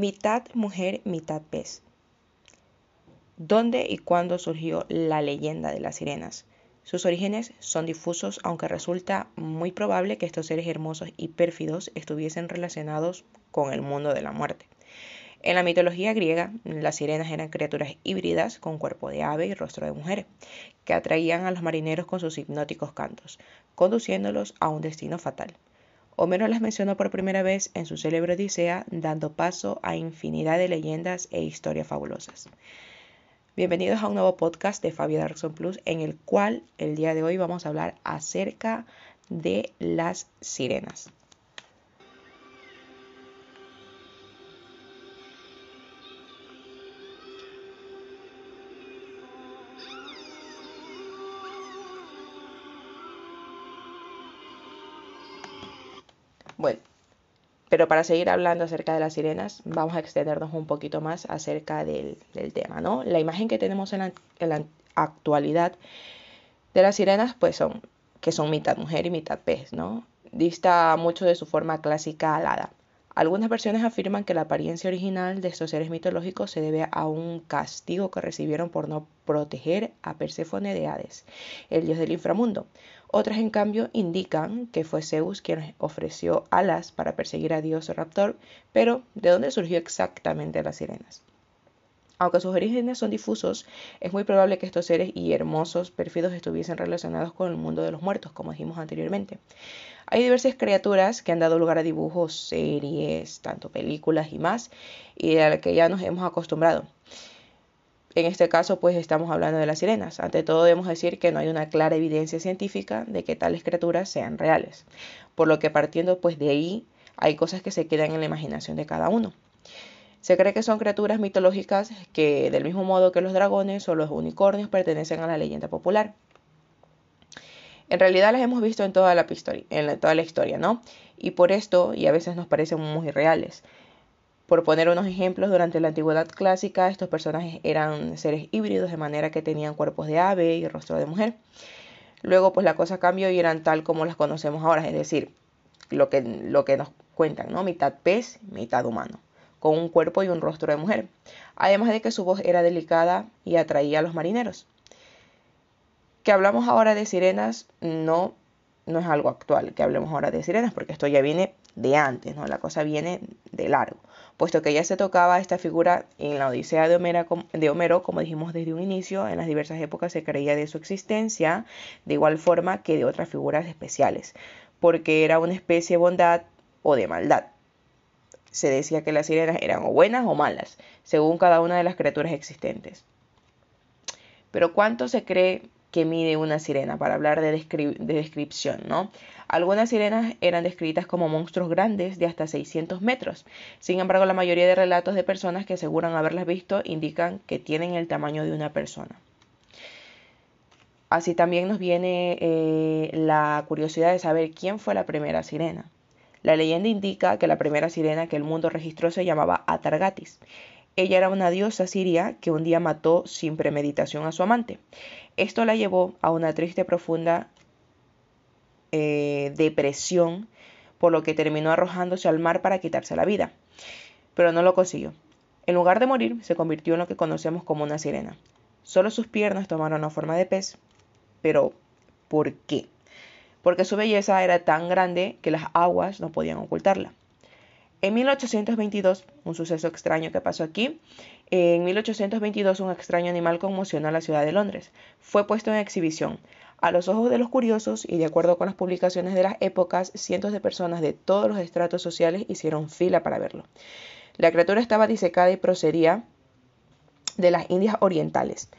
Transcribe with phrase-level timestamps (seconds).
[0.00, 1.82] mitad mujer, mitad pez.
[3.36, 6.46] ¿Dónde y cuándo surgió la leyenda de las sirenas?
[6.84, 12.48] Sus orígenes son difusos, aunque resulta muy probable que estos seres hermosos y pérfidos estuviesen
[12.48, 14.64] relacionados con el mundo de la muerte.
[15.42, 19.84] En la mitología griega, las sirenas eran criaturas híbridas con cuerpo de ave y rostro
[19.84, 20.24] de mujer,
[20.86, 23.38] que atraían a los marineros con sus hipnóticos cantos,
[23.74, 25.54] conduciéndolos a un destino fatal.
[26.22, 30.68] Homero las mencionó por primera vez en su célebre Odisea, dando paso a infinidad de
[30.68, 32.50] leyendas e historias fabulosas.
[33.56, 37.22] Bienvenidos a un nuevo podcast de Fabio Darkson Plus, en el cual el día de
[37.22, 38.84] hoy vamos a hablar acerca
[39.30, 41.10] de las sirenas.
[56.60, 56.78] Bueno,
[57.70, 61.86] pero para seguir hablando acerca de las sirenas, vamos a extendernos un poquito más acerca
[61.86, 62.18] del,
[62.52, 63.02] tema, ¿no?
[63.02, 64.62] La imagen que tenemos en la,
[64.94, 65.72] actualidad
[66.74, 67.80] de las sirenas, pues son
[68.20, 70.04] que son mitad mujer y mitad pez, ¿no?
[70.32, 72.70] Dista mucho de su forma clásica alada.
[73.20, 77.40] Algunas versiones afirman que la apariencia original de estos seres mitológicos se debe a un
[77.40, 81.26] castigo que recibieron por no proteger a Perséfone de Hades,
[81.68, 82.66] el dios del inframundo,
[83.08, 88.38] otras, en cambio, indican que fue Zeus quien ofreció alas para perseguir a Dios raptor,
[88.72, 91.22] pero ¿de dónde surgió exactamente las sirenas?
[92.20, 93.64] Aunque sus orígenes son difusos,
[93.98, 97.92] es muy probable que estos seres y hermosos pérfidos estuviesen relacionados con el mundo de
[97.92, 99.38] los muertos, como dijimos anteriormente.
[100.04, 104.70] Hay diversas criaturas que han dado lugar a dibujos, series, tanto películas y más,
[105.16, 106.84] y a las que ya nos hemos acostumbrado.
[108.14, 110.20] En este caso, pues estamos hablando de las sirenas.
[110.20, 114.10] Ante todo, debemos decir que no hay una clara evidencia científica de que tales criaturas
[114.10, 114.84] sean reales.
[115.34, 118.76] Por lo que partiendo pues de ahí, hay cosas que se quedan en la imaginación
[118.76, 119.32] de cada uno.
[120.20, 124.10] Se cree que son criaturas mitológicas que, del mismo modo que los dragones o los
[124.10, 126.14] unicornios, pertenecen a la leyenda popular.
[127.88, 130.82] En realidad las hemos visto en toda la, historia, en toda la historia, ¿no?
[131.18, 133.64] Y por esto, y a veces nos parecen muy reales.
[134.46, 139.30] Por poner unos ejemplos, durante la antigüedad clásica estos personajes eran seres híbridos de manera
[139.30, 141.34] que tenían cuerpos de ave y rostro de mujer.
[142.22, 145.30] Luego pues la cosa cambió y eran tal como las conocemos ahora, es decir,
[145.88, 147.64] lo que, lo que nos cuentan, ¿no?
[147.64, 149.20] Mitad pez, mitad humano,
[149.60, 151.06] con un cuerpo y un rostro de mujer.
[151.54, 154.66] Además de que su voz era delicada y atraía a los marineros.
[156.24, 158.34] Que hablamos ahora de sirenas no,
[158.86, 162.34] no es algo actual, que hablemos ahora de sirenas, porque esto ya viene de antes,
[162.34, 162.46] ¿no?
[162.46, 163.20] La cosa viene
[163.52, 164.00] de largo
[164.40, 168.72] puesto que ya se tocaba esta figura en la Odisea de Homero, como dijimos desde
[168.72, 171.66] un inicio, en las diversas épocas se creía de su existencia,
[172.06, 174.32] de igual forma que de otras figuras especiales,
[174.80, 176.42] porque era una especie de bondad
[176.82, 177.48] o de maldad.
[178.50, 181.96] Se decía que las sirenas eran o buenas o malas, según cada una de las
[181.96, 183.04] criaturas existentes.
[184.50, 189.10] Pero ¿cuánto se cree que mide una sirena para hablar de, de, descripción, ¿no?
[189.48, 193.44] Algunas sirenas eran descritas como monstruos grandes de hasta 600 metros.
[193.80, 197.94] Sin embargo, la mayoría de relatos de personas que aseguran haberlas visto indican que tienen
[197.94, 199.16] el tamaño de una persona.
[201.08, 205.90] Así también nos viene eh, la curiosidad de saber quién fue la primera sirena.
[206.42, 210.40] La leyenda indica que la primera sirena que el mundo registró se llamaba Atargatis.
[210.96, 214.78] Ella era una diosa siria que un día mató sin premeditación a su amante.
[215.36, 217.48] Esto la llevó a una triste profunda
[218.92, 220.48] eh, depresión,
[220.98, 223.52] por lo que terminó arrojándose al mar para quitarse la vida.
[224.34, 225.12] Pero no lo consiguió.
[225.66, 228.36] En lugar de morir, se convirtió en lo que conocemos como una sirena.
[228.82, 230.78] Solo sus piernas tomaron la forma de pez.
[231.42, 231.72] Pero,
[232.28, 232.86] ¿por qué?
[233.62, 237.12] Porque su belleza era tan grande que las aguas no podían ocultarla.
[238.02, 240.98] En 1822, un suceso extraño que pasó aquí,
[241.50, 244.90] en 1822 un extraño animal conmocionó a la ciudad de Londres.
[245.20, 246.38] Fue puesto en exhibición.
[246.80, 250.12] A los ojos de los curiosos y de acuerdo con las publicaciones de las épocas,
[250.14, 253.64] cientos de personas de todos los estratos sociales hicieron fila para verlo.
[254.38, 256.24] La criatura estaba disecada y procedía
[257.36, 258.70] de las Indias Orientales.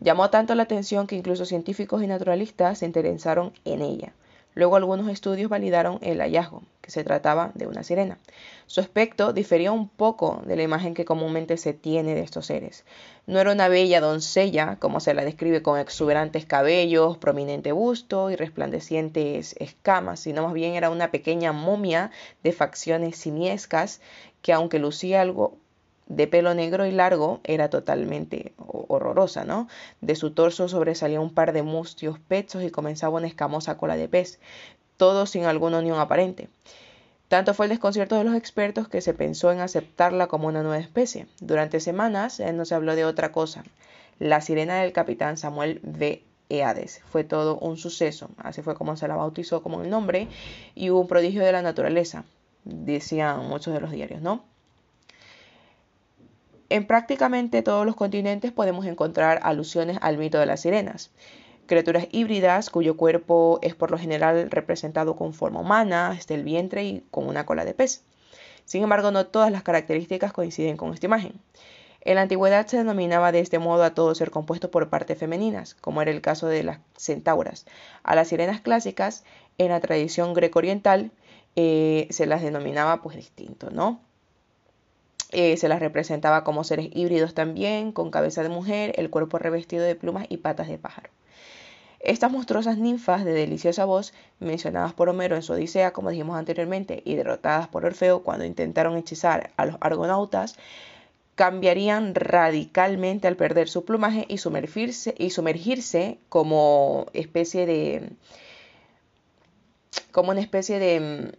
[0.00, 4.12] Llamó tanto la atención que incluso científicos y naturalistas se interesaron en ella.
[4.58, 8.18] Luego algunos estudios validaron el hallazgo, que se trataba de una sirena.
[8.66, 12.84] Su aspecto difería un poco de la imagen que comúnmente se tiene de estos seres.
[13.28, 18.34] No era una bella doncella, como se la describe con exuberantes cabellos, prominente busto y
[18.34, 22.10] resplandecientes escamas, sino más bien era una pequeña momia
[22.42, 24.00] de facciones simiescas
[24.42, 25.56] que aunque lucía algo
[26.08, 29.68] de pelo negro y largo era totalmente horrorosa, ¿no?
[30.00, 34.08] De su torso sobresalía un par de mustios pechos y comenzaba una escamosa cola de
[34.08, 34.40] pez,
[34.96, 36.48] todo sin alguna unión aparente.
[37.28, 40.78] Tanto fue el desconcierto de los expertos que se pensó en aceptarla como una nueva
[40.78, 41.26] especie.
[41.40, 43.64] Durante semanas no se habló de otra cosa.
[44.18, 46.22] La sirena del capitán Samuel V.
[46.48, 47.02] Eades.
[47.04, 48.30] Fue todo un suceso.
[48.38, 50.28] Así fue como se la bautizó como el nombre
[50.74, 52.24] y hubo un prodigio de la naturaleza,
[52.64, 54.42] decían muchos de los diarios, ¿no?
[56.70, 61.10] En prácticamente todos los continentes podemos encontrar alusiones al mito de las sirenas
[61.68, 66.84] criaturas híbridas cuyo cuerpo es por lo general representado con forma humana, desde el vientre
[66.84, 68.02] y con una cola de pez.
[68.64, 71.34] Sin embargo, no todas las características coinciden con esta imagen.
[72.00, 75.74] En la antigüedad se denominaba de este modo a todo ser compuesto por partes femeninas,
[75.74, 77.66] como era el caso de las centauras.
[78.02, 79.24] A las sirenas clásicas,
[79.58, 81.12] en la tradición greco-oriental,
[81.54, 84.00] eh, se las denominaba pues distinto, ¿no?
[85.30, 89.84] Eh, se las representaba como seres híbridos también, con cabeza de mujer, el cuerpo revestido
[89.84, 91.10] de plumas y patas de pájaro.
[92.00, 97.02] Estas monstruosas ninfas de deliciosa voz, mencionadas por Homero en su Odisea, como dijimos anteriormente,
[97.04, 100.56] y derrotadas por Orfeo cuando intentaron hechizar a los argonautas,
[101.34, 108.10] cambiarían radicalmente al perder su plumaje y sumergirse, y sumergirse como especie de
[110.10, 111.32] como una especie de,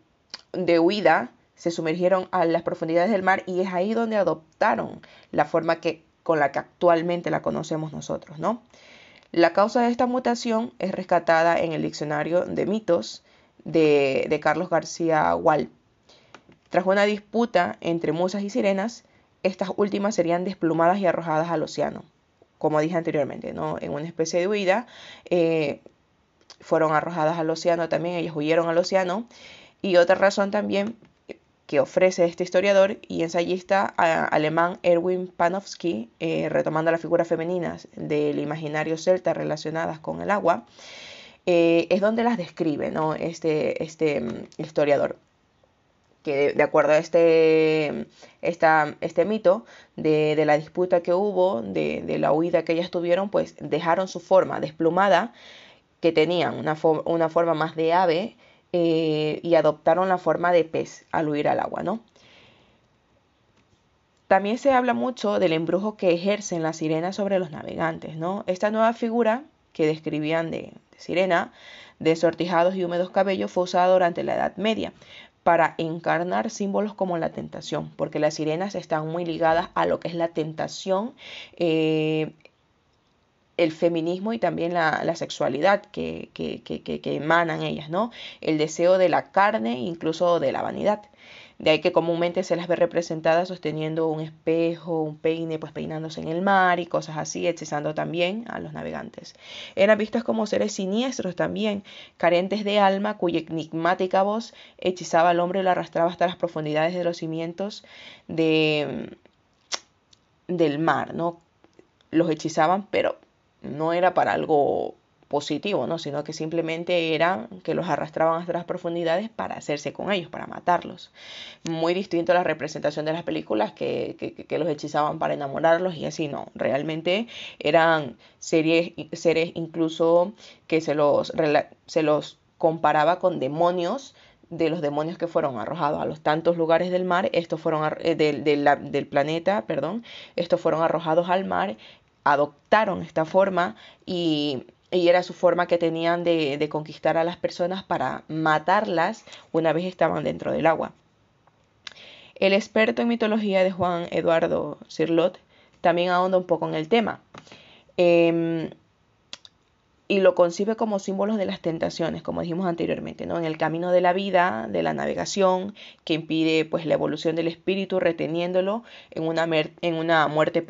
[0.54, 5.02] de huida, se sumergieron a las profundidades del mar y es ahí donde adoptaron
[5.34, 8.62] la forma que con la que actualmente la conocemos nosotros, ¿no?
[9.34, 13.24] La causa de esta mutación es rescatada en el diccionario de mitos
[13.66, 15.70] de, Carlos García Wall.
[16.70, 19.04] Tras una disputa entre musas y sirenas,
[19.44, 22.06] estas últimas serían desplumadas y arrojadas al océano.
[22.58, 23.76] Como dije anteriormente, ¿no?
[23.82, 24.88] en una especie de huida,
[25.30, 25.82] eh,
[26.62, 29.26] fueron arrojadas al océano también, ellas huyeron al océano.
[29.82, 30.96] Y otra razón también
[31.70, 38.40] que ofrece este historiador y ensayista alemán Erwin Panofsky, eh, retomando las figuras femeninas del
[38.40, 40.66] imaginario celta relacionadas con el agua,
[41.46, 43.14] eh, es donde las describe ¿no?
[43.14, 45.18] este, este mm, historiador
[46.24, 48.08] que de acuerdo a este,
[48.42, 49.64] este mito
[49.96, 54.60] de, la disputa que hubo, de, la huida que ellas tuvieron, pues dejaron su forma
[54.60, 55.34] desplumada,
[56.00, 56.76] que tenían una,
[57.06, 58.38] una forma más de ave,
[58.74, 62.02] eh, y adoptaron la forma de pez al huir al agua, ¿no?
[64.28, 68.44] También se habla mucho del embrujo que ejercen las sirenas sobre los navegantes, ¿no?
[68.46, 69.44] Esta nueva figura
[69.74, 71.52] que describían de, sirena,
[71.98, 74.94] de sortijados y húmedos cabellos, fue usada durante la Edad Media
[75.44, 80.10] para encarnar símbolos como la tentación, porque las sirenas están muy ligadas a lo que
[80.10, 81.14] es la tentación
[81.58, 82.34] eh,
[83.60, 88.12] el feminismo y también la, sexualidad que, que, emanan ellas, ¿no?
[88.40, 91.02] El deseo de la carne, incluso de la vanidad.
[91.58, 96.22] De ahí que comúnmente se las ve representadas sosteniendo un espejo, un peine, pues peinándose
[96.22, 99.36] en el mar y cosas así, hechizando también a los navegantes.
[99.76, 101.84] Eran vistas como seres siniestros también,
[102.16, 106.94] carentes de alma, cuya enigmática voz hechizaba al hombre y lo arrastraba hasta las profundidades
[106.94, 107.84] de los cimientos
[108.30, 109.18] de,
[110.48, 111.42] del mar, ¿no?
[112.10, 113.18] Los hechizaban, pero
[113.62, 114.96] no era para algo
[115.30, 116.00] positivo, ¿no?
[116.00, 120.48] sino que simplemente era que los arrastraban hasta las profundidades para hacerse con ellos, para
[120.48, 121.12] matarlos.
[121.70, 126.06] Muy distinto a la representación de las películas que, que, los hechizaban para enamorarlos y
[126.06, 126.48] así, no.
[126.56, 127.28] Realmente
[127.60, 130.34] eran series, seres incluso
[130.66, 131.32] que se los,
[131.86, 134.16] se los comparaba con demonios
[134.50, 138.16] de los demonios que fueron arrojados a los tantos lugares del mar, estos fueron eh,
[138.16, 140.04] del, planeta, perdón,
[140.36, 141.78] estos fueron arrojados al mar
[142.24, 148.24] adoptaron esta forma y, era su forma que tenían de, conquistar a las personas para
[148.28, 150.94] matarlas una vez estaban dentro del agua.
[152.34, 155.40] El experto en mitología de Juan Eduardo Cirlot
[155.82, 157.22] también ahonda un poco en el tema
[157.98, 158.72] em,
[160.08, 163.38] y lo concibe como símbolos de las tentaciones, como dijimos anteriormente, ¿no?
[163.38, 167.48] en el camino de la vida, de la navegación, que impide pues, la evolución del
[167.48, 169.48] espíritu reteniéndolo en una,
[169.82, 170.64] en una muerte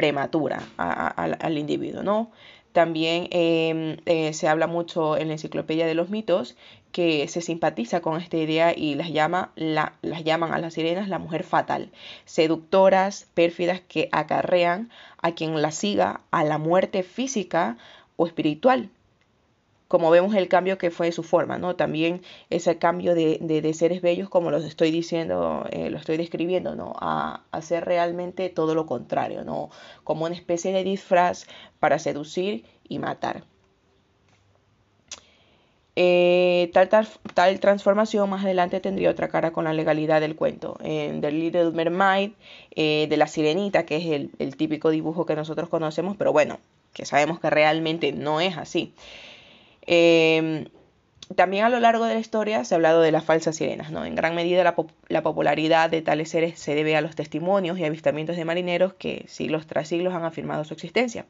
[0.00, 2.30] prematura al individuo, ¿no?
[2.72, 6.56] También em, eh, se habla mucho en la enciclopedia de los mitos
[6.90, 11.18] que se simpatiza con esta idea y las, llama, las llaman a las sirenas la
[11.18, 11.90] mujer fatal,
[12.24, 14.88] seductoras, pérfidas que acarrean
[15.20, 17.76] a quien la siga a la muerte física
[18.16, 18.88] o espiritual
[19.90, 21.74] como vemos el cambio que fue su forma, ¿no?
[21.74, 26.92] También ese cambio de, seres bellos, como los estoy diciendo, eh, lo estoy describiendo, ¿no?
[27.00, 29.68] A hacer realmente todo lo contrario, ¿no?
[30.04, 31.46] Como una especie de disfraz
[31.80, 33.42] para seducir y matar.
[35.96, 40.78] Eh, tal, tal, transformación más adelante tendría otra cara con la legalidad del cuento.
[40.84, 42.30] En The Little Mermaid,
[42.76, 46.60] eh, de la sirenita, que es el, el típico dibujo que nosotros conocemos, pero bueno,
[46.92, 48.94] que sabemos que realmente no es así.
[49.92, 50.66] Em,
[51.34, 54.04] también a lo largo de la historia se ha hablado de las falsas sirenas, ¿no?
[54.04, 54.76] En gran medida la,
[55.08, 59.24] la, popularidad de tales seres se debe a los testimonios y avistamientos de marineros que
[59.26, 61.26] siglos tras siglos han afirmado su existencia.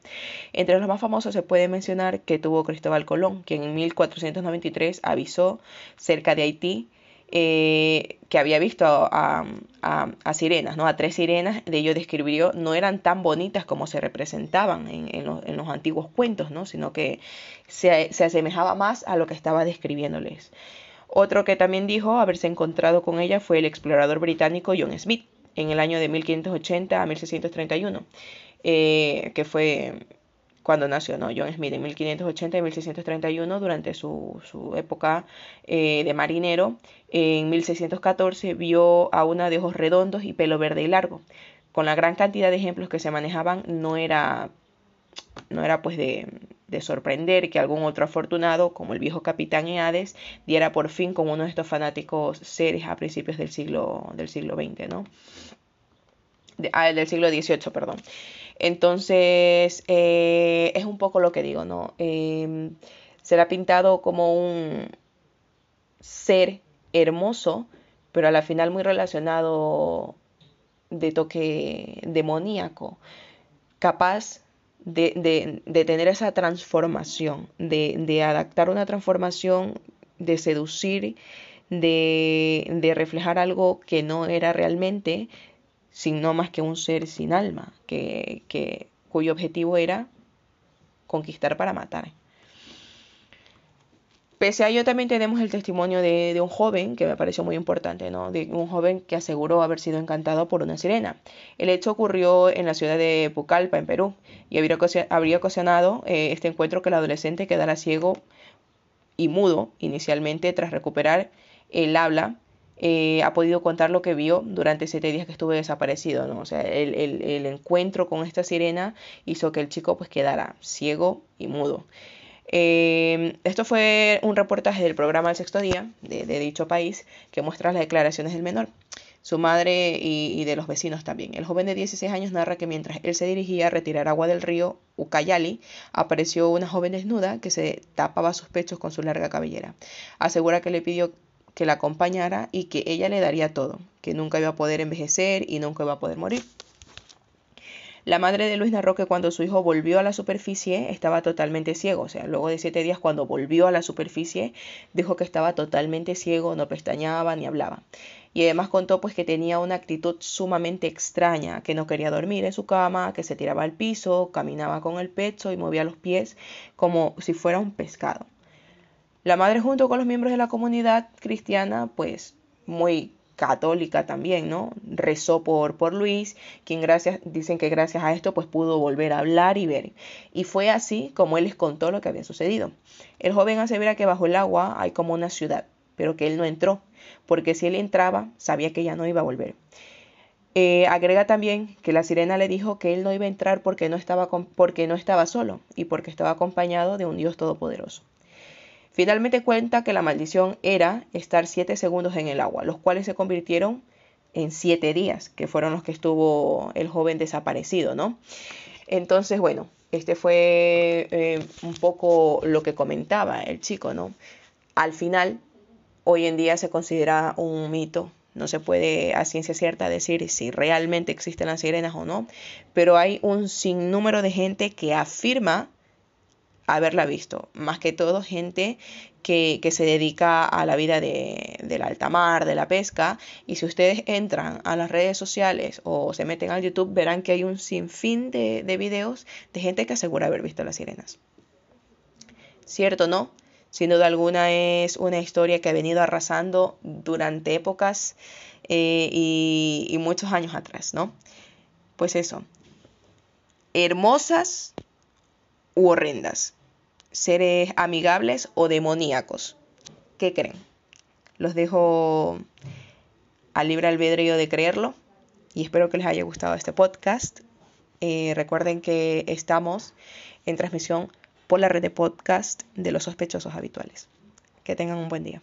[0.53, 5.59] Entre los más famosos se puede mencionar que tuvo Cristóbal Colón, quien en 1493 avisó
[5.97, 6.87] cerca de Haití
[7.31, 9.45] eh, que había visto a,
[10.33, 10.85] sirenas, ¿no?
[10.85, 15.69] A tres sirenas, de ello describió, no eran tan bonitas como se representaban en, los,
[15.69, 16.65] antiguos cuentos, ¿no?
[16.65, 17.19] Sino que
[17.67, 20.51] se, se, asemejaba más a lo que estaba describiéndoles.
[21.07, 25.71] Otro que también dijo haberse encontrado con ella fue el explorador británico John Smith en
[25.71, 28.03] el año de 1580 a 1631,
[28.63, 30.05] eh, que fue
[30.63, 31.29] cuando nació ¿no?
[31.35, 35.25] John Smith en 1580 y 1631 durante su, su época
[35.65, 36.77] eh, de marinero.
[37.09, 41.21] En 1614 vio a una de ojos redondos y pelo verde y largo.
[41.71, 44.49] Con la gran cantidad de ejemplos que se manejaban, no era,
[45.49, 46.27] no era pues de,
[46.71, 50.15] de sorprender que algún otro afortunado, como el viejo capitán Eades,
[50.47, 54.55] diera por fin con uno de estos fanáticos seres a principios del siglo, del siglo
[54.55, 55.05] XX, ¿no?
[56.73, 57.97] Ah, del siglo XVIII, perdón.
[58.59, 61.93] Entonces, eh, es un poco lo que digo, ¿no?
[61.97, 62.75] Em,
[63.21, 64.89] se le ha pintado como un
[65.99, 66.61] ser
[66.93, 67.67] hermoso,
[68.11, 70.15] pero a la final muy relacionado
[70.89, 72.97] de toque demoníaco,
[73.79, 74.41] capaz
[74.85, 79.79] de, tener esa transformación, de, de, adaptar una transformación,
[80.19, 81.15] de seducir,
[81.69, 85.29] de, de reflejar algo que no era realmente,
[85.91, 90.07] sino más que un ser sin alma, que, que, cuyo objetivo era
[91.05, 92.11] conquistar para matar.
[94.37, 97.55] Pese a ello también tenemos el testimonio de, de, un joven que me pareció muy
[97.55, 98.31] importante, ¿no?
[98.31, 101.17] De un joven que aseguró haber sido encantado por una sirena.
[101.59, 104.15] El hecho ocurrió en la ciudad de Pucallpa, en Perú,
[104.49, 108.17] y habría ocasionado eh, este encuentro que el adolescente quedara ciego
[109.15, 111.29] y mudo inicialmente tras recuperar
[111.69, 112.35] el habla
[112.83, 116.39] eh, ha podido contar lo que vio durante siete días que estuve desaparecido, ¿no?
[116.39, 121.21] O sea, el, el, encuentro con esta sirena hizo que el chico pues quedara ciego
[121.37, 121.85] y mudo.
[122.47, 127.71] Eh, esto fue un reportaje del programa El Sexto Día de, dicho país que muestra
[127.71, 128.67] las declaraciones del menor,
[129.21, 131.35] su madre y, y, de los vecinos también.
[131.35, 134.41] El joven de 16 años narra que mientras él se dirigía a retirar agua del
[134.41, 135.61] río Ucayali,
[135.93, 139.75] apareció una joven desnuda que se tapaba sus pechos con su larga cabellera.
[140.17, 141.13] Asegura que le pidió
[141.53, 145.45] que la acompañara y que ella le daría todo, que nunca iba a poder envejecer
[145.49, 146.43] y nunca iba a poder morir.
[148.03, 151.75] La madre de Luis narró que cuando su hijo volvió a la superficie estaba totalmente
[151.75, 154.53] ciego, o sea, luego de siete días cuando volvió a la superficie
[154.93, 157.83] dijo que estaba totalmente ciego, no pestañaba ni hablaba.
[158.33, 162.53] Y además contó pues que tenía una actitud sumamente extraña, que no quería dormir en
[162.53, 166.37] su cama, que se tiraba al piso, caminaba con el pecho y movía los pies
[166.75, 168.25] como si fuera un pescado.
[169.23, 172.35] La madre junto con los miembros de la comunidad cristiana, pues
[172.65, 174.71] muy católica también, ¿no?
[174.83, 179.19] Rezó por, por Luis, quien gracias, dicen que gracias a esto pues pudo volver a
[179.19, 179.93] hablar y ver.
[180.33, 182.71] Y fue así como él les contó lo que había sucedido.
[183.19, 186.45] El joven asevera que bajo el agua hay como una ciudad, pero que él no
[186.45, 186.81] entró,
[187.25, 189.55] porque si él entraba sabía que ya no iba a volver.
[190.53, 193.87] Eh, agrega también que la sirena le dijo que él no iba a entrar porque
[193.87, 198.01] no, estaba porque no estaba solo y porque estaba acompañado de un Dios todopoderoso.
[198.93, 203.15] Finalmente cuenta que la maldición era estar siete segundos en el agua, los cuales se
[203.15, 203.81] convirtieron
[204.33, 208.17] en siete días, que fueron los que estuvo el joven desaparecido, ¿no?
[208.87, 214.13] Entonces, bueno, este fue eh, un poco lo que comentaba el chico, ¿no?
[214.75, 215.39] Al final,
[216.03, 220.51] hoy en día se considera un mito, no se puede a ciencia cierta decir si
[220.51, 222.27] realmente existen las sirenas o no,
[222.73, 225.69] pero hay un sinnúmero de gente que afirma
[226.67, 227.49] haberla visto.
[227.53, 228.77] Más que todo gente
[229.21, 233.19] que, se dedica a la vida de, del alta mar, de la pesca.
[233.45, 237.31] Y si ustedes entran a las redes sociales o se meten al YouTube, verán que
[237.33, 241.19] hay un sinfín de, de videos de gente que asegura haber visto las sirenas.
[242.65, 243.31] ¿Cierto, no?
[243.69, 248.15] Sin duda alguna es una historia que ha venido arrasando durante épocas
[248.67, 251.13] eh, y, y muchos años atrás, ¿no?
[251.95, 252.43] Pues eso.
[253.73, 254.73] Hermosas
[255.75, 256.53] u horrendas
[257.11, 259.57] seres amigables o demoníacos.
[260.17, 260.55] ¿Qué creen?
[261.37, 262.39] Los dejo
[263.53, 264.93] al libre albedrío de creerlo
[265.53, 267.41] y espero que les haya gustado este podcast.
[267.99, 269.93] Eh, recuerden que estamos
[270.45, 271.11] en transmisión
[271.47, 274.07] por la red de podcast de los sospechosos habituales.
[274.63, 275.41] Que tengan un buen día.